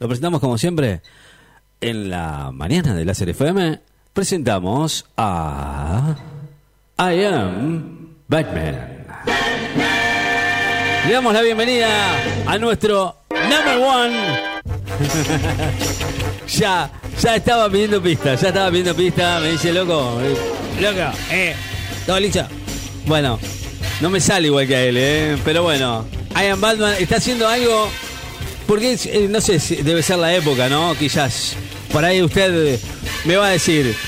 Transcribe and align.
Lo 0.00 0.06
presentamos 0.06 0.40
como 0.40 0.56
siempre 0.58 1.02
en 1.80 2.08
la 2.08 2.52
mañana 2.52 2.94
de 2.94 3.04
Láser 3.04 3.30
FM. 3.30 3.80
Presentamos 4.12 5.06
a 5.16 6.14
I 7.00 7.24
Am 7.24 8.14
Batman. 8.28 9.04
Le 11.04 11.12
damos 11.12 11.34
la 11.34 11.42
bienvenida 11.42 11.88
a 12.46 12.58
nuestro 12.58 13.16
number 13.28 13.78
one. 13.84 14.16
ya, 16.46 16.92
ya 17.20 17.34
estaba 17.34 17.68
pidiendo 17.68 18.00
pista, 18.00 18.36
ya 18.36 18.48
estaba 18.48 18.70
pidiendo 18.70 18.94
pista. 18.94 19.40
Me 19.40 19.50
dice, 19.50 19.72
loco, 19.72 20.20
eh, 20.20 20.36
loco, 20.80 21.18
eh, 21.32 21.56
todo 22.06 22.20
listo. 22.20 22.46
Bueno, 23.04 23.36
no 24.00 24.10
me 24.10 24.20
sale 24.20 24.46
igual 24.46 24.68
que 24.68 24.76
a 24.76 24.82
él, 24.84 24.96
eh, 24.96 25.38
pero 25.44 25.64
bueno, 25.64 26.06
I 26.40 26.46
Am 26.46 26.60
Batman 26.60 26.94
está 27.00 27.16
haciendo 27.16 27.48
algo 27.48 27.90
porque 28.68 28.92
eh, 29.06 29.26
no 29.28 29.40
sé, 29.40 29.58
debe 29.82 30.02
ser 30.04 30.18
la 30.18 30.32
época, 30.34 30.68
¿no? 30.68 30.94
Quizás 30.96 31.54
por 31.90 32.04
ahí 32.04 32.22
usted 32.22 32.74
eh, 32.74 32.78
me 33.24 33.34
va 33.36 33.48
a 33.48 33.50
decir. 33.50 33.96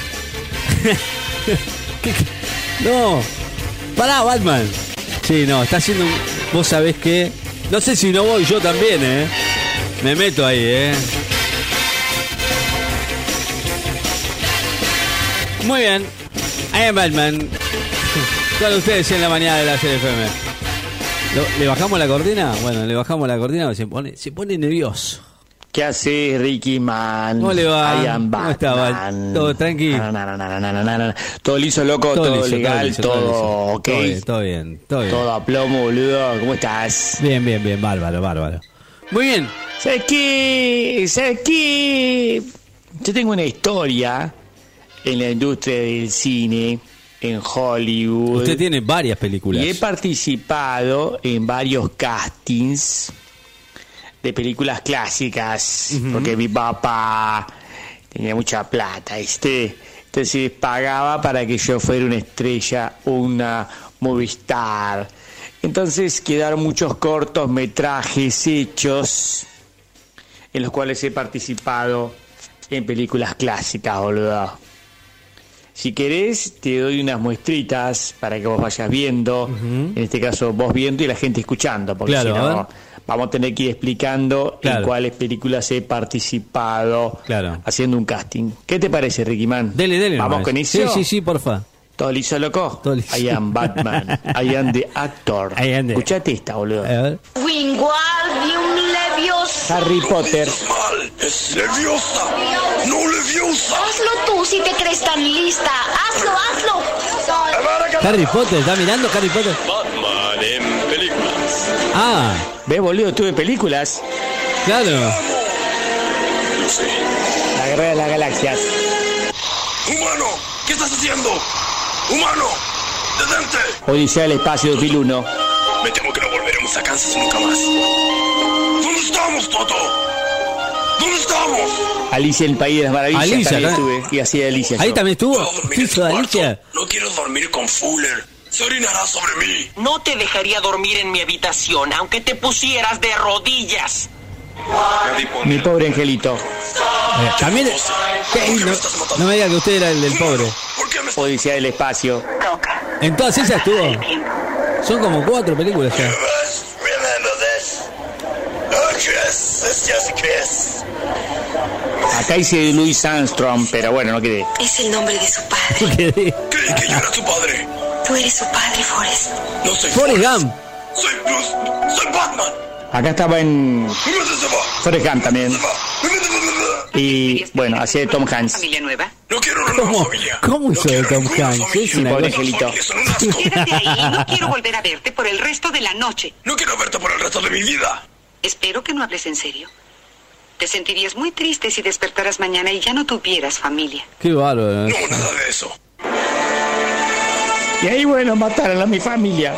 No, 2.83 3.23
pará, 3.95 4.23
Batman. 4.23 4.66
Sí, 5.27 5.45
no, 5.47 5.62
está 5.62 5.77
haciendo. 5.77 6.05
un- 6.05 6.11
Vos 6.52 6.66
sabés 6.69 6.97
que. 6.97 7.30
No 7.71 7.79
sé 7.80 7.95
si 7.95 8.11
no 8.11 8.25
voy 8.25 8.45
yo 8.47 8.59
también, 8.59 9.01
¿eh? 9.02 9.27
Me 10.02 10.15
meto 10.15 10.47
ahí, 10.47 10.59
¿eh? 10.63 10.95
Muy 15.65 15.80
bien. 15.80 16.07
I 16.74 16.85
am 16.87 16.95
Batman. 16.95 17.38
Con 18.59 18.73
ustedes 18.74 19.11
en 19.11 19.21
la 19.21 19.29
mañana 19.29 19.59
de 19.59 19.66
la 19.66 19.77
CFM. 19.77 20.50
¿Le 21.59 21.66
bajamos 21.69 21.97
la 21.98 22.09
cortina? 22.09 22.52
Bueno, 22.62 22.84
le 22.87 22.95
bajamos 22.95 23.29
la 23.29 23.38
cortina 23.38 23.73
se 23.75 23.87
pone, 23.87 24.16
se 24.16 24.33
pone 24.33 24.59
nervioso. 24.59 25.21
¿Qué 25.71 25.84
haces, 25.84 26.41
Ricky 26.41 26.80
Man? 26.80 27.38
¿Cómo 27.38 27.52
le 27.52 27.65
va? 27.66 28.02
I 28.02 28.07
am 28.09 28.29
¿Cómo 28.29 28.51
está? 28.51 29.12
¿Todo 29.33 29.55
tranqui? 29.55 29.90
Na, 29.90 30.10
na, 30.10 30.37
na. 30.37 31.15
Todo 31.43 31.57
liso, 31.59 31.85
loco, 31.85 32.15
todo, 32.15 32.35
liso, 32.35 32.49
legal, 32.49 32.88
liso, 32.88 33.02
todo, 33.02 33.21
liso. 33.21 33.74
ok. 33.77 33.85
Todo 33.85 34.01
bien, 34.01 34.21
todo 34.23 34.40
bien, 34.40 34.80
todo 34.88 35.01
bien. 35.01 35.10
Todo 35.13 35.32
a 35.32 35.45
plomo, 35.45 35.82
boludo. 35.82 36.40
¿Cómo 36.40 36.55
estás? 36.55 37.18
Bien, 37.21 37.45
bien, 37.45 37.62
bien, 37.62 37.80
bárbaro, 37.80 38.21
bárbaro. 38.21 38.60
Muy 39.12 39.27
bien. 39.27 39.49
¿Sabes 39.79 40.02
qué? 40.09 41.05
¿Sabes 41.09 41.40
qué? 41.45 42.43
Yo 43.05 43.15
tengo 43.15 43.30
una 43.33 43.45
historia 43.45 44.35
en 45.05 45.18
la 45.21 45.30
industria 45.30 45.77
del 45.77 46.10
cine, 46.10 46.80
en 47.21 47.40
Hollywood. 47.43 48.38
Usted 48.38 48.57
tiene 48.57 48.80
varias 48.80 49.18
películas. 49.18 49.65
Y 49.65 49.71
he 49.71 49.74
participado 49.74 51.21
en 51.23 51.46
varios 51.46 51.90
castings 51.96 53.12
de 54.23 54.32
películas 54.32 54.82
clásicas, 54.82 55.99
porque 56.12 56.37
mi 56.37 56.49
papá 56.49 57.46
tenía 58.09 58.35
mucha 58.35 58.68
plata, 58.68 59.16
¿viste? 59.16 59.77
Entonces 60.07 60.51
pagaba 60.51 61.23
para 61.23 61.46
que 61.46 61.57
yo 61.57 61.80
fuera 61.80 62.04
una 62.04 62.16
estrella, 62.16 62.96
una 63.04 63.68
movie 64.00 64.27
star. 64.27 65.09
Entonces 65.62 66.21
quedaron 66.21 66.62
muchos 66.62 66.97
cortometrajes 66.97 68.47
hechos 68.47 69.47
en 70.53 70.62
los 70.62 70.71
cuales 70.71 71.03
he 71.05 71.10
participado 71.10 72.12
en 72.71 72.84
películas 72.84 73.34
clásicas, 73.37 73.99
boludo. 74.00 74.59
Si 75.81 75.93
querés, 75.95 76.61
te 76.61 76.78
doy 76.78 77.00
unas 77.00 77.19
muestritas 77.19 78.15
para 78.21 78.39
que 78.39 78.47
vos 78.47 78.61
vayas 78.61 78.91
viendo. 78.91 79.49
En 79.62 79.95
este 79.97 80.21
caso, 80.21 80.53
vos 80.53 80.75
viendo 80.75 81.03
y 81.03 81.06
la 81.06 81.15
gente 81.15 81.41
escuchando. 81.41 81.97
Porque 81.97 82.12
Claro, 82.12 82.34
si 82.34 82.39
no, 82.39 82.69
vamos 83.06 83.27
a 83.28 83.31
tener 83.31 83.55
que 83.55 83.62
ir 83.62 83.71
explicando 83.71 84.59
Claro. 84.61 84.81
en 84.81 84.84
cuáles 84.84 85.12
películas 85.12 85.71
he 85.71 85.81
participado 85.81 87.19
Claro. 87.25 87.62
haciendo 87.65 87.97
un 87.97 88.05
casting. 88.05 88.51
¿Qué 88.67 88.78
te 88.78 88.91
parece, 88.91 89.25
Ricky 89.25 89.47
Man? 89.47 89.73
Dele, 89.75 89.99
dele. 89.99 90.19
Vamos 90.19 90.43
con 90.43 90.55
eso. 90.59 90.77
Sí, 90.77 90.84
sí, 90.93 91.03
sí, 91.05 91.21
porfa. 91.23 91.62
¿Todo 91.97 92.12
liso, 92.12 92.39
loco? 92.39 92.81
Todo 92.83 92.95
liso. 92.97 93.17
I 93.17 93.31
am 93.31 93.51
Batman. 93.53 94.21
I 94.43 94.55
am 94.57 94.73
the 94.73 94.87
actor. 94.95 95.53
I 95.59 95.73
am 95.73 95.87
the- 95.87 95.93
Escuchate 95.95 96.33
esta, 96.33 96.57
boludo. 96.57 96.85
A 96.85 96.89
ver. 97.03 97.19
Wingardium 97.43 98.63
Leviosa. 99.17 99.77
Harry 99.79 100.01
Potter. 100.09 100.47
mal, 100.69 101.11
es 101.21 101.55
leviosa, 101.57 102.25
Hazlo 103.50 104.11
tú 104.27 104.44
si 104.44 104.61
te 104.61 104.71
crees 104.72 105.00
tan 105.00 105.22
lista. 105.22 105.72
Hazlo, 106.09 106.31
hazlo. 106.31 106.83
Harry 108.09 108.25
Potter, 108.27 108.61
¿está 108.61 108.77
mirando 108.77 109.09
Harry 109.12 109.28
Potter? 109.28 109.56
Batman 109.66 110.44
en 110.44 110.81
películas. 110.88 111.69
Ah, 111.94 112.33
¿Ves, 112.66 112.81
boludo? 112.81 113.12
Tuve 113.12 113.33
películas. 113.33 114.00
claro. 114.65 115.12
Sé. 116.69 116.87
La 117.59 117.66
Guerra 117.66 117.84
de 117.89 117.94
las 117.97 118.09
Galaxias. 118.09 118.60
Humano, 119.89 120.27
¿qué 120.69 120.72
estás 120.75 120.93
haciendo? 120.93 121.31
Humano, 122.10 122.47
detente. 123.19 123.59
Odisea 123.91 124.22
del 124.25 124.33
Espacio 124.33 124.72
2001. 124.72 125.25
Me 125.83 125.91
temo 125.91 126.12
que 126.12 126.21
no 126.21 126.28
volveremos 126.31 126.77
a 126.77 126.83
Kansas 126.84 127.16
nunca 127.16 127.41
más. 127.41 127.59
¿Dónde 127.59 129.00
estamos, 129.00 129.50
Toto? 129.50 129.75
¿Dónde 131.00 131.16
estamos? 131.16 131.61
Alicia 132.12 132.44
en 132.47 132.53
el 132.53 132.59
País 132.59 132.77
de 132.78 132.84
las 132.84 132.93
Maravillas. 132.93 133.22
Alicia, 133.22 133.50
también 133.50 133.62
¿no? 133.62 133.71
estuve. 133.71 134.16
Y 134.16 134.21
hacía 134.21 134.43
de 134.44 134.49
Alicia. 134.49 134.77
Ahí 134.81 134.88
yo. 134.88 134.94
también 134.94 135.12
estuvo. 135.12 135.34
¿Puedo 135.34 135.53
dormir 135.53 135.77
¿Qué 135.78 135.83
hizo? 135.83 136.05
Alicia? 136.05 136.61
No 136.75 136.87
quiero 136.87 137.11
dormir 137.11 137.50
con 137.50 137.69
Fuller. 137.69 138.25
Se 138.50 138.65
orinará 138.65 139.06
sobre 139.06 139.47
mí. 139.47 139.71
No 139.77 140.00
te 140.03 140.16
dejaría 140.16 140.60
dormir 140.60 140.97
en 140.99 141.12
mi 141.12 141.21
habitación, 141.21 141.93
aunque 141.93 142.21
te 142.21 142.34
pusieras 142.34 143.00
de 143.00 143.15
rodillas. 143.15 144.09
Mi 145.44 145.59
pobre 145.59 145.87
angelito. 145.87 146.34
Eh, 146.34 147.31
También. 147.39 147.71
¿Qué? 148.33 148.49
No, 148.56 148.72
no 149.19 149.25
me 149.27 149.34
diga 149.34 149.49
que 149.49 149.55
usted 149.55 149.72
era 149.72 149.91
el 149.91 150.03
del 150.03 150.19
pobre. 150.19 150.44
¿Por 150.77 150.89
qué 150.91 151.00
me 151.00 151.10
Odisea 151.15 151.55
del 151.55 151.66
Espacio. 151.66 152.22
En 153.00 153.16
todas 153.16 153.39
esas 153.39 153.59
estuvo. 153.59 153.97
Son 154.87 154.99
como 155.00 155.25
cuatro 155.25 155.56
películas 155.56 155.97
ya. 155.97 156.10
Acá 162.31 162.39
hice 162.39 162.59
de 162.59 162.73
Louis 162.75 163.05
Armstrong, 163.05 163.67
pero 163.73 163.91
bueno, 163.91 164.13
no 164.13 164.21
quedé. 164.21 164.47
Es 164.61 164.79
el 164.79 164.93
nombre 164.93 165.15
de 165.19 165.27
su 165.27 165.41
padre. 165.49 165.97
¿Qué? 166.15 166.33
Creí 166.49 166.75
que 166.77 166.87
yo 166.89 166.97
era 166.97 167.11
tu 167.11 167.25
padre. 167.25 167.67
Tú 168.07 168.15
eres 168.15 168.35
su 168.35 168.45
padre, 168.53 168.85
Forrest. 168.85 169.31
No 169.65 169.75
soy 169.75 169.91
Forrest 169.91 170.23
Forrest. 170.23 170.43
Gump. 170.43 170.55
Soy 170.95 171.15
Bruce. 171.25 171.97
Soy 171.97 172.07
Batman. 172.13 172.47
Acá 172.93 173.11
estaba 173.11 173.41
en. 173.41 173.89
Forrest 174.85 175.05
Gump 175.05 175.25
también. 175.25 175.59
Y 176.95 177.45
bueno, 177.53 177.81
hacía 177.81 178.03
de 178.03 178.07
Tom 178.07 178.25
Hanks. 178.33 178.53
Familia 178.53 178.81
nueva. 178.81 179.11
No 179.29 179.41
quiero 179.41 179.65
una 179.65 179.73
nueva 179.75 179.91
¿Cómo- 179.91 180.05
familia. 180.05 180.39
cómo 180.41 180.67
No 180.69 180.73
hizo 180.73 180.83
de 180.89 180.89
quiero 180.89 181.09
Tom 181.09 181.27
Hanks? 181.37 181.75
Es 181.77 181.95
una 181.97 182.11
Pobre 182.11 182.27
angelito. 182.27 182.73
Quédate 183.43 183.75
ahí. 183.75 184.11
No 184.13 184.27
quiero 184.29 184.47
volver 184.47 184.77
a 184.77 184.83
verte 184.83 185.11
por 185.11 185.27
el 185.27 185.41
resto 185.41 185.71
de 185.73 185.81
la 185.81 185.95
noche. 185.95 186.33
No 186.45 186.55
quiero 186.55 186.77
verte 186.77 187.01
por 187.01 187.11
el 187.11 187.19
resto 187.19 187.41
de 187.41 187.51
mi 187.51 187.61
vida. 187.65 188.07
Espero 188.41 188.85
que 188.85 188.95
no 188.95 189.03
hables 189.03 189.27
en 189.27 189.35
serio. 189.35 189.69
Te 190.60 190.66
sentirías 190.69 191.16
muy 191.16 191.32
triste 191.32 191.71
si 191.71 191.81
despertaras 191.81 192.38
mañana 192.38 192.71
y 192.71 192.81
ya 192.81 192.93
no 192.93 193.06
tuvieras 193.06 193.59
familia. 193.59 194.04
Qué 194.21 194.32
bárbaro. 194.32 194.87
¿eh? 194.88 194.94
No, 195.10 195.16
nada 195.16 195.32
de 195.32 195.48
eso. 195.48 195.72
Y 197.82 197.87
ahí, 197.88 198.04
bueno, 198.04 198.37
mataron 198.37 198.81
a 198.82 198.84
mi 198.87 199.00
familia. 199.00 199.54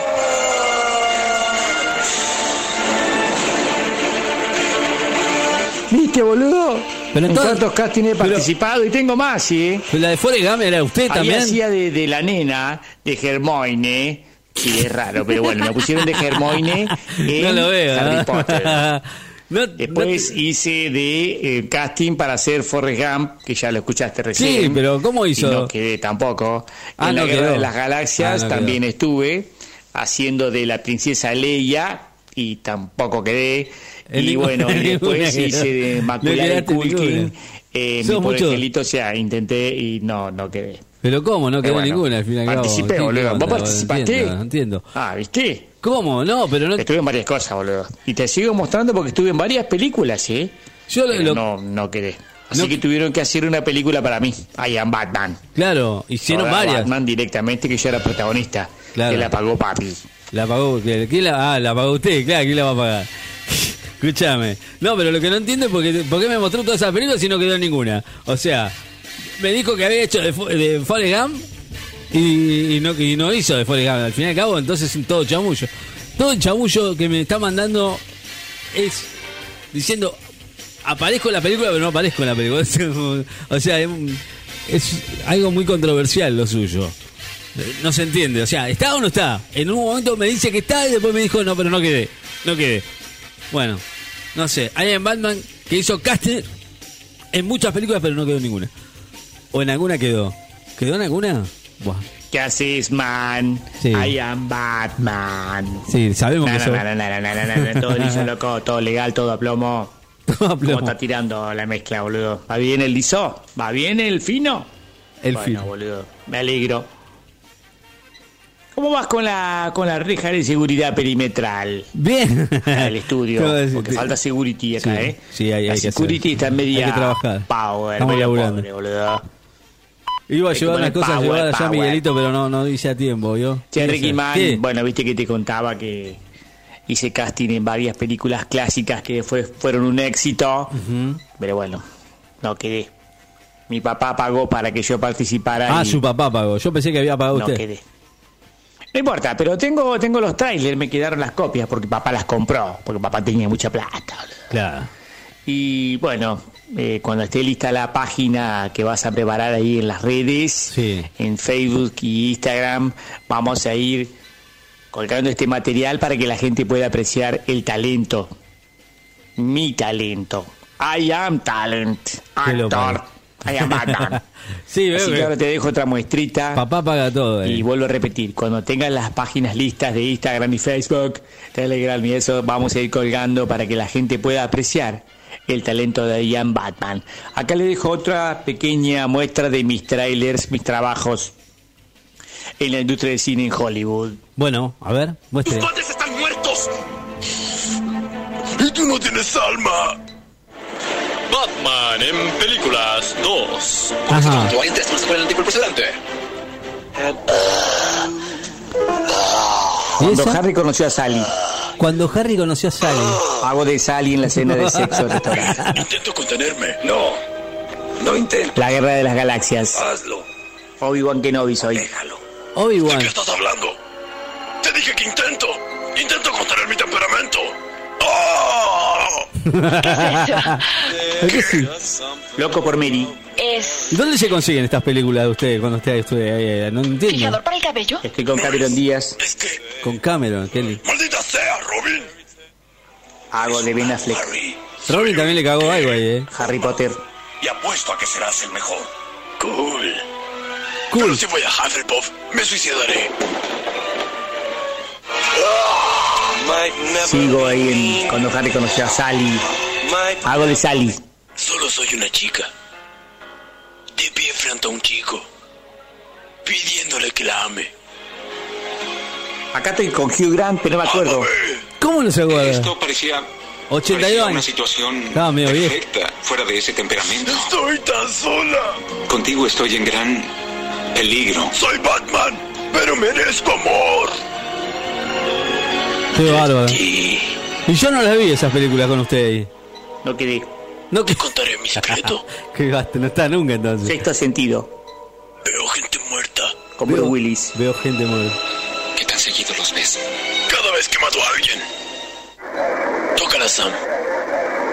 ¿Viste, 5.91 6.23
boludo? 6.23 6.79
Pero 7.13 7.27
en 7.27 7.33
entonces- 7.33 7.59
cuántos 7.59 7.73
castings 7.75 8.09
he 8.09 8.15
pero- 8.15 8.31
participado 8.31 8.85
y 8.85 8.91
tengo 8.91 9.15
más, 9.15 9.43
¿sí? 9.43 9.79
Pero 9.91 10.03
la 10.03 10.09
de 10.11 10.17
Forrest 10.17 10.45
Gump 10.49 10.63
era 10.63 10.83
usted 10.83 11.03
Ahí 11.03 11.09
también. 11.09 11.39
hacía 11.41 11.69
de, 11.69 11.91
de 11.91 12.07
la 12.07 12.23
nena 12.23 12.81
de 13.05 13.19
Hermione. 13.23 14.25
Sí, 14.55 14.81
es 14.81 14.93
raro, 14.93 15.25
pero 15.27 15.43
bueno, 15.43 15.65
me 15.65 15.73
pusieron 15.73 16.05
de 16.07 16.13
Hermione 16.13 16.87
en 17.19 17.43
No 17.43 17.53
lo 17.53 17.69
veo. 17.69 18.01
Harry 18.01 18.17
¿eh? 18.21 18.25
Potter. 18.25 19.03
No- 19.53 19.67
Después 19.67 20.31
no- 20.35 20.41
hice 20.41 20.91
de 20.91 21.59
eh, 21.59 21.69
casting 21.69 22.17
para 22.17 22.33
hacer 22.35 22.63
Forrest 22.63 23.01
Gump, 23.03 23.31
que 23.45 23.55
ya 23.55 23.71
lo 23.71 23.79
escuchaste 23.79 24.23
recién. 24.23 24.63
Sí, 24.63 24.71
pero 24.75 25.01
¿cómo 25.01 25.27
hizo? 25.27 25.47
Y 25.51 25.55
no 25.55 25.69
quedé 25.69 25.99
tampoco. 25.99 26.65
Ah, 26.97 27.11
en 27.11 27.17
la 27.17 27.25
Guerra 27.27 27.43
quedó. 27.43 27.53
de 27.53 27.59
las 27.59 27.75
Galaxias 27.75 28.43
Ah, 28.45 28.49
también 28.49 28.81
quedó. 28.83 28.91
estuve 28.91 29.45
haciendo 29.93 30.51
de 30.51 30.67
la 30.67 30.83
princesa 30.83 31.35
Leia 31.35 32.01
y 32.35 32.57
tampoco 32.57 33.23
quedé. 33.23 33.71
Y 34.13 34.37
bueno, 34.37 34.71
y 34.75 34.81
después 34.89 35.37
hice 35.37 35.73
de 35.73 36.03
Maculay 36.03 36.65
Culkin. 36.65 37.33
Eh, 37.75 38.03
mi 38.07 38.15
angelito, 38.15 38.81
o 38.81 38.85
sea, 38.85 39.15
intenté 39.17 39.75
y 39.75 40.01
no, 40.01 40.31
no 40.31 40.51
quedé. 40.51 40.79
Pero 41.03 41.23
¿cómo? 41.23 41.51
No 41.51 41.61
quedó 41.61 41.63
Pero 41.63 41.75
bueno, 41.75 41.87
ninguna 41.95 42.19
al 42.19 42.25
fin 42.25 42.35
y 42.35 42.39
al 42.39 42.47
cabo. 42.47 42.57
Participé, 42.63 42.95
¿Qué- 42.95 43.01
boludo. 43.01 43.39
¿Vos 43.39 43.51
participaste? 43.51 44.01
Entiendo, 44.03 44.43
entiendo. 44.43 44.85
Ah, 44.95 45.15
¿viste? 45.17 45.69
¿Cómo? 45.81 46.25
No, 46.25 46.47
pero 46.49 46.69
no. 46.69 46.77
Estuve 46.77 46.99
en 46.99 47.05
varias 47.05 47.27
cosas, 47.27 47.55
boludo. 47.57 47.87
Y 48.07 48.15
te 48.15 48.29
sigo 48.29 48.55
mostrando 48.55 48.95
porque 48.95 49.09
estuve 49.09 49.31
en 49.31 49.37
varias 49.37 49.67
películas, 49.67 50.31
¿eh? 50.31 50.49
Yo 50.89 51.03
lo- 51.07 51.13
Pero 51.13 51.23
lo- 51.25 51.35
no, 51.35 51.57
no 51.63 51.91
quedé. 51.91 52.17
Así 52.49 52.63
No- 52.63 52.69
que 52.69 52.79
tuvieron 52.79 53.13
que 53.13 53.21
hacer 53.21 53.45
una 53.47 53.65
película 53.65 54.01
para 54.03 54.21
mí. 54.21 54.33
I 54.69 54.77
am 54.77 54.91
Batman. 54.91 55.37
Claro, 55.55 56.05
hicieron 56.09 56.47
Ahora 56.47 56.59
varias. 56.59 56.77
Batman 56.83 57.05
directamente 57.07 57.69
que 57.69 57.77
yo 57.77 57.89
era 57.89 57.99
protagonista. 57.99 58.69
Claro. 58.95 59.13
Que 59.13 59.19
la 59.19 59.31
pagó 59.31 59.57
papi. 59.57 59.93
La 60.33 60.47
pagó. 60.47 60.79
¿Quién 60.81 61.25
la, 61.25 61.55
ah, 61.55 61.59
la 61.61 61.75
pagó 61.75 61.93
usted, 61.93 62.25
claro, 62.25 62.45
¿quién 62.45 62.57
la 62.57 62.65
va 62.65 62.71
a 62.71 62.77
pagar? 62.77 63.07
Escúchame. 64.03 64.57
No, 64.81 64.97
pero 64.97 65.11
lo 65.11 65.21
que 65.21 65.31
no 65.31 65.37
entiendo 65.37 65.67
es 65.67 65.73
por 65.73 65.83
qué, 65.83 66.29
me 66.29 66.39
mostró 66.39 66.63
todas 66.63 66.81
esas 66.81 66.93
películas 66.93 67.23
y 67.23 67.29
no 67.29 67.39
quedó 67.39 67.57
ninguna. 67.59 68.05
O 68.27 68.37
sea, 68.37 68.71
me 69.41 69.53
dijo 69.53 69.77
que 69.77 69.85
había 69.85 70.03
hecho 70.03 70.21
de, 70.21 70.33
de 70.33 70.81
Forrest 70.85 71.35
y, 72.13 72.79
no, 72.81 72.93
y 73.01 73.17
no 73.17 73.33
hizo 73.33 73.57
de 73.57 73.65
Forrest 73.65 73.89
Gump. 73.89 74.05
Al 74.05 74.13
fin 74.13 74.25
y 74.25 74.29
al 74.29 74.35
cabo, 74.35 74.59
entonces 74.59 74.95
es 74.95 75.07
todo 75.07 75.25
chamullo. 75.25 75.67
Todo 76.19 76.33
el 76.33 76.39
chamullo 76.39 76.97
que 76.97 77.09
me 77.09 77.23
está 77.23 77.39
mandando 77.39 77.99
es 78.75 79.05
diciendo, 79.73 80.17
aparezco 80.85 81.29
en 81.29 81.35
la 81.35 81.41
película, 81.41 81.69
pero 81.69 81.81
no 81.81 81.89
aparezco 81.89 82.23
en 82.23 82.29
la 82.29 82.35
película. 82.35 82.63
O 83.49 83.61
sea, 83.61 83.81
es, 83.81 84.83
algo 85.27 85.51
muy 85.51 85.65
controversial 85.65 86.37
lo 86.37 86.47
suyo. 86.47 86.91
No 87.83 87.93
se 87.93 88.05
entiende, 88.05 88.43
o 88.43 88.47
sea, 88.47 88.69
¿está 88.69 88.95
o 88.95 89.01
no 89.01 89.09
está? 89.09 89.41
En 89.55 89.71
un 89.71 89.85
momento 89.85 90.17
me 90.17 90.27
dice 90.27 90.51
que 90.51 90.59
está 90.59 90.89
y 90.89 90.93
después 90.93 91.13
me 91.13 91.21
dijo, 91.21 91.45
no, 91.45 91.55
pero 91.55 91.69
no 91.69 91.81
quedé, 91.81 92.09
no 92.45 92.57
quedé. 92.57 92.83
Bueno, 93.51 93.79
no 94.35 94.49
sé, 94.49 94.71
hay 94.75 94.93
en 94.93 95.05
Batman 95.05 95.39
que 95.69 95.77
hizo 95.77 96.01
casting 96.01 96.41
en 97.31 97.47
muchas 97.47 97.75
películas, 97.75 98.01
pero 98.01 98.15
no 98.15 98.25
quedó 98.25 98.41
ninguna. 98.41 98.71
O 99.53 99.63
en 99.63 99.71
alguna 99.71 99.99
quedó. 99.99 100.33
¿Quedó 100.79 100.97
en 100.97 101.03
alguna? 101.03 101.43
Buah. 101.85 101.97
¿Qué 102.31 102.41
haces, 102.41 102.91
man? 102.91 103.61
Sí. 103.81 103.91
I 103.91 104.19
am 104.19 104.49
Batman. 104.49 105.67
Sí, 105.91 106.15
sabemos 106.15 106.51
Na, 106.51 106.59
que 106.59 106.71
na, 106.71 106.95
na, 106.95 107.81
todo 107.81 107.97
liso, 107.99 108.25
loco, 108.25 108.63
todo 108.63 108.81
legal, 108.81 109.13
todo 109.13 109.33
a 109.33 109.39
plomo. 109.39 109.91
Todo 110.39 110.53
a 110.53 110.57
plomo. 110.57 110.77
¿Cómo 110.79 110.87
está 110.89 110.97
tirando 110.97 111.53
la 111.53 111.67
mezcla, 111.67 112.03
boludo? 112.03 112.43
¿Va 112.51 112.57
bien 112.57 112.81
el 112.81 112.95
liso? 112.95 113.43
¿Va 113.61 113.71
bien 113.73 113.99
el 114.01 114.21
fino? 114.21 114.65
El 115.23 115.35
bueno, 115.35 115.45
film. 115.59 115.65
boludo, 115.67 116.07
me 116.29 116.39
alegro. 116.39 116.85
¿Cómo 118.75 118.91
vas 118.91 119.07
con 119.09 119.25
la 119.25 119.71
con 119.75 119.87
la 119.87 119.99
reja 119.99 120.31
de 120.31 120.43
seguridad 120.45 120.95
perimetral? 120.95 121.85
Bien. 121.93 122.49
Al 122.65 122.97
estudio, 122.97 123.43
porque 123.75 123.93
falta 123.93 124.17
security 124.17 124.77
acá, 124.77 124.95
Sí, 124.97 125.03
¿eh? 125.03 125.21
sí, 125.31 125.53
hay- 125.53 125.67
la 125.67 125.73
hay 125.75 125.81
que 125.81 125.93
security 125.93 126.19
hacer. 126.19 126.33
está 126.33 126.51
media 126.51 126.87
Hay 126.87 126.93
que 126.93 126.99
trabajar. 126.99 127.43
power, 127.47 127.95
Estamos 127.97 128.15
media 128.15 128.25
laburando. 128.27 128.57
pobre, 128.57 128.73
boludo. 128.73 129.23
Iba 130.33 130.51
a 130.51 130.55
llevar 130.55 130.77
unas 130.77 130.91
cosas 130.93 131.11
power, 131.11 131.23
llevar 131.23 131.41
allá 131.41 131.49
a 131.51 131.59
power. 131.59 131.71
Miguelito, 131.71 132.15
pero 132.15 132.33
no, 132.33 132.49
no 132.49 132.67
hice 132.67 132.89
a 132.89 132.97
tiempo, 132.97 133.37
¿yo? 133.37 133.59
Che, 133.71 133.81
¿Qué 133.81 133.87
Ricky? 133.87 134.13
Man, 134.13 134.35
¿Qué? 134.35 134.57
bueno, 134.59 134.83
viste 134.83 135.05
que 135.05 135.15
te 135.15 135.27
contaba 135.27 135.77
que 135.77 136.17
hice 136.89 137.13
casting 137.13 137.51
en 137.51 137.65
varias 137.65 137.97
películas 137.97 138.47
clásicas 138.47 139.03
que 139.03 139.23
fue, 139.23 139.45
fueron 139.45 139.83
un 139.85 139.99
éxito, 139.99 140.69
pero 141.39 141.57
bueno, 141.57 141.83
no 142.41 142.55
quedé. 142.57 142.89
Mi 143.69 143.81
papá 143.81 144.17
pagó 144.17 144.49
para 144.49 144.73
que 144.73 144.83
yo 144.83 144.99
participara 144.99 145.79
Ah, 145.79 145.83
y 145.83 145.87
su 145.87 146.01
papá 146.01 146.31
pagó. 146.31 146.59
Yo 146.59 146.73
pensé 146.73 146.93
que 146.93 146.99
había 146.99 147.17
pagado 147.17 147.39
no 147.39 147.45
usted. 147.47 147.57
quedé. 147.57 147.81
No 148.93 149.01
importa, 149.01 149.35
pero 149.37 149.57
tengo, 149.57 149.99
tengo 149.99 150.21
los 150.21 150.37
trailers, 150.37 150.77
me 150.77 150.91
quedaron 150.91 151.21
las 151.21 151.33
copias 151.33 151.67
porque 151.67 151.87
papá 151.89 152.13
las 152.13 152.25
compró, 152.25 152.79
porque 152.85 153.01
papá 153.01 153.23
tenía 153.25 153.49
mucha 153.49 153.71
plata. 153.71 154.17
Claro. 154.51 154.87
Y 155.47 155.97
bueno, 155.97 156.41
eh, 156.77 157.01
cuando 157.03 157.25
esté 157.25 157.43
lista 157.43 157.73
la 157.73 157.93
página 157.93 158.71
que 158.73 158.85
vas 158.85 159.05
a 159.07 159.11
preparar 159.13 159.53
ahí 159.55 159.79
en 159.81 159.89
las 159.89 160.03
redes, 160.03 160.53
Sí. 160.53 161.03
en 161.19 161.37
Facebook 161.39 161.95
y 162.01 162.31
Instagram, 162.31 162.93
vamos 163.29 163.67
a 163.67 163.75
ir 163.75 164.09
colgando 164.91 165.31
este 165.31 165.47
material 165.47 165.99
para 165.99 166.17
que 166.17 166.27
la 166.27 166.37
gente 166.37 166.65
pueda 166.67 166.87
apreciar 166.87 167.43
el 167.47 167.65
talento. 167.65 168.29
Mi 169.37 169.73
talento. 169.73 170.47
I 170.99 171.11
am 171.13 171.41
talent. 171.41 171.99
Actor. 172.35 173.03
I 173.51 173.57
am 173.59 173.69
Batman. 173.69 174.23
Sí, 174.67 174.93
Así 174.93 175.13
que 175.13 175.23
ahora 175.23 175.37
te 175.37 175.45
dejo 175.47 175.69
otra 175.69 175.87
muestrita. 175.87 176.55
papá 176.57 176.83
paga 176.83 177.11
todo. 177.13 177.45
eh. 177.45 177.49
Y 177.53 177.63
vuelvo 177.63 177.85
a 177.85 177.89
repetir, 177.89 178.35
cuando 178.35 178.63
tengas 178.65 178.91
las 178.91 179.11
páginas 179.11 179.55
listas 179.55 179.95
de 179.95 180.03
Instagram 180.03 180.53
y 180.55 180.59
Facebook, 180.59 181.21
Telegram 181.53 182.05
y 182.05 182.13
eso, 182.13 182.43
vamos 182.43 182.75
a 182.75 182.81
ir 182.81 182.91
colgando 182.91 183.47
para 183.47 183.67
que 183.69 183.77
la 183.77 183.87
gente 183.87 184.19
pueda 184.19 184.43
apreciar 184.43 185.05
el 185.49 185.63
talento 185.63 186.05
de 186.07 186.27
Ian 186.27 186.55
Batman. 186.55 187.03
Acá 187.35 187.55
le 187.55 187.65
dejo 187.65 187.91
otra 187.91 188.43
pequeña 188.45 189.07
muestra 189.07 189.51
de 189.51 189.65
mis 189.65 189.87
trailers, 189.87 190.51
mis 190.51 190.63
trabajos 190.63 191.33
en 192.59 192.73
la 192.73 192.81
industria 192.81 193.11
del 193.11 193.19
cine 193.19 193.47
en 193.47 193.53
Hollywood. 193.53 194.13
Bueno, 194.37 194.75
a 194.81 194.93
ver, 194.93 195.09
¡Tus 195.15 195.33
muestre. 195.33 195.59
padres 195.59 195.91
están 195.91 196.19
muertos! 196.19 196.71
¡Y 198.61 198.71
tú 198.71 198.85
no 198.87 198.99
tienes 198.99 199.35
alma! 199.37 199.99
Batman 201.33 202.03
en 202.03 202.31
películas 202.39 203.15
2. 203.23 203.95
Ajá. 204.11 204.49
¿Tú 204.51 204.61
antes 204.61 204.93
no 204.93 204.99
fue 204.99 205.17
el 205.17 205.27
tipo 205.29 205.43
precedente? 205.43 205.85
¿Y 210.01 210.05
Cuando? 210.15 210.31
Harry 210.31 210.53
conoció 210.55 210.87
a 210.87 210.91
Sally, 210.91 211.23
Cuando 211.77 212.11
Harry 212.15 212.37
conoció 212.37 212.69
a 212.69 212.73
Sally. 212.73 212.99
hago 213.45 213.65
de 213.65 213.79
Sally 213.79 214.15
en 214.15 214.21
la 214.23 214.27
escena 214.29 214.57
de 214.57 214.71
sexo 214.71 215.07
restaurante. 215.09 215.63
Intento 215.81 216.15
contenerme. 216.15 216.69
No. 216.85 217.13
No 218.05 218.17
intento. 218.17 218.53
La 218.57 218.71
guerra 218.71 218.93
de 218.95 219.03
las 219.05 219.15
galaxias. 219.15 219.77
Hazlo. 219.77 220.25
Obi-Wan 220.81 221.23
Kenobi 221.23 221.55
soy. 221.57 221.79
Déjalo. 221.79 222.17
¿De 222.17 222.23
Obi-Wan. 222.57 222.99
qué 222.99 223.07
estás 223.07 223.29
hablando? 223.29 223.69
Te 224.63 224.73
dije 224.73 224.93
que 224.95 225.05
intento. 225.09 225.47
Intento 226.01 226.31
contener 226.33 226.69
mi 226.69 226.77
temperamento. 226.77 227.39
¡Ah! 228.01 229.09
Es 231.23 231.33
que 231.33 231.43
sí. 231.43 231.69
Loco 232.37 232.63
por 232.63 232.77
Mary. 232.77 233.09
Es 233.37 233.89
¿Dónde 233.93 234.19
se 234.19 234.29
consiguen 234.29 234.65
estas 234.65 234.83
películas 234.83 235.25
de 235.25 235.31
ustedes 235.31 235.61
cuando 235.61 235.79
usted 235.79 235.95
estuve 235.97 236.31
ahí? 236.33 236.45
eh, 236.45 236.71
No 236.73 236.81
entiendo. 236.81 237.09
fijador 237.17 237.43
para 237.43 237.57
el 237.57 237.63
cabello. 237.63 237.99
Estoy 238.03 238.25
con 238.25 238.39
Cameron 238.39 238.75
Díaz. 238.75 239.17
Es 239.19 239.35
que... 239.37 239.49
Con 239.83 239.99
Cameron, 239.99 240.49
Kelly. 240.49 240.81
¡Maldita 240.85 241.12
sea, 241.12 241.12
Robin! 241.12 241.12
Hago 243.33 243.63
de 243.63 243.75
Ben 243.75 243.91
Affleck. 243.91 244.19
Harry. 244.19 244.57
Robin 244.89 245.17
también 245.17 245.37
le 245.37 245.45
cagó 245.45 245.71
algo 245.71 245.91
ahí, 245.91 246.07
¿eh? 246.07 246.27
Harry 246.39 246.59
Potter. 246.59 246.93
Y 247.41 247.49
apuesto 247.49 247.93
a 247.93 247.99
que 247.99 248.07
serás 248.07 248.43
el 248.43 248.51
mejor. 248.51 248.79
Cool. 249.41 249.95
Cool. 250.91 251.03
Pero 251.03 251.15
si 251.15 251.27
voy 251.27 251.43
a 251.43 251.49
Hufflepuff, 251.49 252.11
me 252.35 252.45
suicidaré. 252.45 253.11
Sigo 257.07 257.47
ahí 257.47 258.01
en, 258.03 258.09
cuando 258.09 258.31
Harry 258.37 258.51
conoció 258.51 258.85
a 258.85 258.89
Sally. 258.89 259.41
Hago 260.25 260.47
de 260.47 260.55
Sally. 260.55 260.95
Solo 261.35 261.71
soy 261.71 261.95
una 261.95 262.11
chica. 262.11 262.45
De 263.97 264.11
pie 264.15 264.33
frente 264.33 264.67
a 264.67 264.71
un 264.71 264.81
chico. 264.81 265.23
Pidiéndole 266.45 267.11
que 267.11 267.25
la 267.25 267.45
ame. 267.45 267.71
Acá 269.55 269.71
estoy 269.71 269.89
con 269.89 270.11
Hugh 270.11 270.35
Grant, 270.35 270.61
pero 270.63 270.77
no 270.77 270.83
me 270.83 270.89
acuerdo. 270.89 271.25
¿Cómo 271.83 272.03
no 272.03 272.11
se 272.13 272.23
acuerda? 272.23 272.51
Esto 272.51 272.79
parecía 272.79 273.23
82 273.69 274.01
parecía 274.01 274.23
años. 274.23 274.33
una 274.33 274.43
situación 274.43 275.35
medio 275.35 275.51
viejo. 275.53 275.75
perfecta 275.75 276.13
fuera 276.23 276.45
de 276.45 276.59
ese 276.59 276.73
temperamento. 276.73 277.33
Estoy 277.33 277.79
tan 277.81 278.09
sola. 278.09 278.75
Contigo 279.09 279.47
estoy 279.47 279.77
en 279.77 279.85
gran 279.85 280.25
peligro. 280.95 281.51
Soy 281.53 281.79
Batman, 281.79 282.39
pero 282.73 282.95
merezco 282.97 283.51
amor. 283.53 284.11
Qué 286.17 286.31
bárbaro. 286.31 286.71
Y 286.73 287.19
Y 287.67 287.75
yo 287.75 287.91
no 287.91 288.03
las 288.03 288.17
vi 288.17 288.31
esas 288.31 288.53
películas 288.53 288.89
con 288.89 289.01
usted 289.01 289.27
ahí. 289.27 289.49
No 290.05 290.17
quedé. 290.17 290.43
No, 290.91 291.05
que... 291.05 291.15
te 291.15 291.19
contaré 291.19 291.57
mi 291.59 291.69
secreto. 291.69 292.25
Qué 292.57 292.69
gasto, 292.69 292.99
no 292.99 293.07
está 293.07 293.29
nunca 293.29 293.55
entonces. 293.55 293.89
Sexto 293.89 294.13
sentido. 294.13 294.85
Veo 295.45 295.67
gente 295.69 295.99
muerta. 296.11 296.43
Con 296.77 296.89
Bruce 296.89 297.03
Willis. 297.09 297.53
Veo 297.57 297.73
gente 297.75 298.05
muerta. 298.05 298.37
Toca 303.43 303.43
la 303.43 303.49
Sam. 303.49 303.71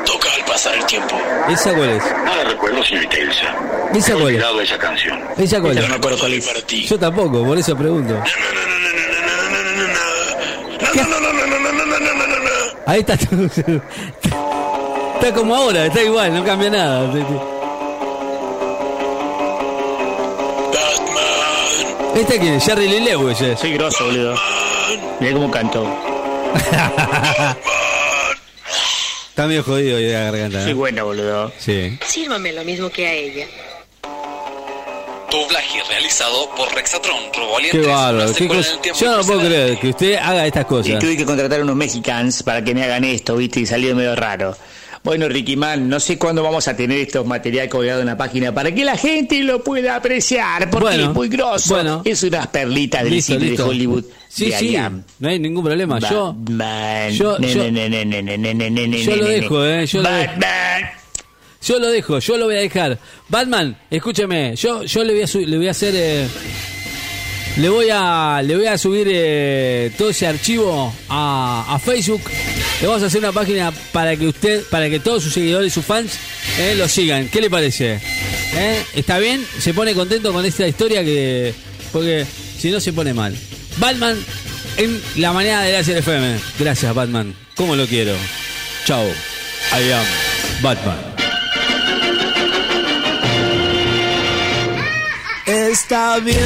Toca 0.06 0.30
al 0.36 0.46
pasar 0.46 0.76
el 0.76 0.86
tiempo. 0.86 1.16
¿Esa 1.50 1.74
cuál 1.74 1.90
es? 1.90 2.04
No 2.24 2.36
la 2.36 2.44
recuerdo, 2.44 2.84
señorita 2.84 3.18
Elsa. 3.18 3.56
¿Esa 3.96 4.12
He 4.14 4.16
cuál 4.16 4.36
es? 4.36 4.44
esa 4.70 4.78
canción. 4.78 5.20
¿Esa 5.38 5.60
cuál 5.62 5.76
No 5.76 5.82
es? 5.82 5.90
me 5.90 5.96
acuerdo 5.96 6.18
cuál 6.20 6.32
Recordaré 6.32 6.38
es. 6.38 6.48
para 6.48 6.62
ti. 6.68 6.86
Yo 6.86 7.00
tampoco, 7.00 7.44
por 7.46 7.58
eso 7.58 7.76
pregunto. 7.76 8.22
Ahí 12.86 13.00
está. 13.00 13.14
Está 13.14 13.34
como 15.36 15.56
ahora, 15.56 15.86
está 15.88 16.02
igual, 16.02 16.34
no 16.34 16.44
cambia 16.46 16.70
nada. 16.70 17.02
Batman. 17.08 17.40
¿Este 22.16 22.40
quién 22.40 22.54
es? 22.56 22.64
Jerry 22.66 22.88
Lee 22.88 23.02
Lewis. 23.02 23.38
Soy 23.60 23.74
grosso, 23.74 24.06
boludo. 24.06 24.36
Mirá 25.20 25.34
cómo 25.34 25.52
canto. 25.52 25.86
Está 29.40 29.48
medio 29.48 29.64
jodido 29.64 29.96
hoy 29.96 30.04
de 30.04 30.12
la 30.16 30.24
garganta. 30.26 30.64
Soy 30.64 30.74
¿no? 30.74 30.78
bueno, 30.80 31.06
boludo. 31.06 31.50
Sí. 31.58 31.98
Sírvame 32.06 32.52
lo 32.52 32.62
mismo 32.66 32.90
que 32.90 33.08
a 33.08 33.14
ella. 33.14 33.46
Doblaje 35.32 35.82
realizado 35.88 36.50
por 36.58 36.76
Rexatron, 36.76 37.32
Qué 37.32 37.40
Robolientes. 37.40 37.88
bárbaro. 37.88 38.34
qué 38.34 38.48
cosa- 38.50 38.78
Yo 39.00 39.16
no 39.16 39.24
puedo 39.24 39.40
creer 39.40 39.80
que 39.80 39.88
usted 39.92 40.16
haga 40.16 40.46
estas 40.46 40.64
Y 40.64 40.66
cosas. 40.68 41.00
tuve 41.00 41.16
que 41.16 41.26
contratar 41.26 41.62
unos 41.62 41.78
mexicans 41.78 42.44
para 42.44 42.62
que 42.66 42.76
me 42.76 42.84
hagan 42.84 43.06
esto, 43.06 43.38
viste, 43.38 43.62
y 43.62 43.66
salió 43.66 43.96
medio 43.96 44.14
raro. 44.14 44.58
Bueno, 45.04 45.30
Ricky 45.30 45.56
Man, 45.56 45.88
no 45.88 46.00
sé 46.00 46.18
cuándo 46.18 46.44
vamos 46.44 46.68
a 46.68 46.76
tener 46.76 47.00
estos 47.00 47.26
materiales 47.26 47.72
colgados 47.72 48.02
en 48.02 48.08
la 48.08 48.18
página 48.18 48.54
para 48.54 48.74
que 48.74 48.84
la 48.84 48.98
gente 48.98 49.42
lo 49.44 49.64
pueda 49.64 49.96
apreciar, 49.96 50.70
porque 50.70 51.02
es 51.02 51.10
muy 51.10 51.30
grosso. 51.30 51.76
Bueno. 51.76 52.02
Es 52.06 52.22
unas 52.24 52.48
perlitas 52.48 53.04
del 53.04 53.22
cine 53.22 53.52
de 53.52 53.62
Hollywood. 53.62 54.04
Sí, 54.28 54.52
de 54.52 54.58
sí, 54.58 54.78
no 55.20 55.30
hay 55.30 55.40
ningún 55.40 55.64
problema. 55.64 56.00
yo, 56.00 56.36
yo, 57.12 57.38
yo 57.40 59.16
lo 59.16 59.26
dejo, 59.26 59.66
eh, 59.66 59.86
yo 59.88 60.02
lo 60.02 60.10
dejo. 60.12 60.34
Yo 61.62 61.78
lo 61.78 61.88
dejo, 61.90 62.20
yo 62.20 62.38
lo 62.38 62.46
voy 62.46 62.56
a 62.56 62.60
dejar. 62.60 62.98
Batman, 63.28 63.78
escúcheme, 63.90 64.56
yo, 64.56 64.84
yo 64.84 65.04
le 65.04 65.14
voy 65.14 65.24
a, 65.24 65.48
le 65.48 65.58
voy 65.58 65.68
a 65.68 65.72
hacer. 65.72 65.94
Eh, 65.96 66.28
le 67.60 67.68
voy 67.68 67.88
a, 67.92 68.42
le 68.44 68.56
voy 68.56 68.68
a 68.68 68.78
subir 68.78 69.08
eh, 69.12 69.92
todo 69.98 70.10
ese 70.10 70.26
archivo 70.26 70.94
a, 71.10 71.66
a 71.68 71.80
Facebook. 71.80 72.22
Le 72.82 72.88
vamos 72.88 73.04
a 73.04 73.08
hacer 73.08 73.20
una 73.20 73.34
página 73.34 73.72
para 73.92 74.16
que 74.16 74.28
usted, 74.28 74.64
para 74.70 74.90
que 74.90 75.00
todos 75.00 75.24
sus 75.24 75.34
seguidores, 75.34 75.74
sus 75.74 75.86
fans, 75.86 76.18
eh, 76.58 76.76
lo 76.78 76.88
sigan. 76.88 77.28
¿Qué 77.28 77.42
le 77.42 77.50
parece? 77.50 78.00
¿Eh? 78.56 78.84
¿Está 78.96 79.20
bien? 79.20 79.46
¿Se 79.60 79.74
pone 79.74 79.94
contento 79.94 80.32
con 80.32 80.46
esta 80.46 80.68
historia 80.68 81.04
que, 81.04 81.54
porque 81.92 82.26
si 82.58 82.72
no 82.72 82.80
se 82.80 82.94
pone 82.94 83.14
mal? 83.14 83.36
Batman 83.78 84.18
en 84.78 85.02
la 85.18 85.34
mañana 85.34 85.64
de 85.64 85.74
la 85.74 85.80
FM. 85.80 86.40
Gracias, 86.60 86.96
Batman. 86.96 87.36
¿Cómo 87.56 87.76
lo 87.76 87.86
quiero? 87.88 88.14
Chao. 88.86 89.06
I 89.06 89.92
am 89.92 90.06
Batman. 90.62 90.98
Está 95.46 96.20
bien. 96.20 96.40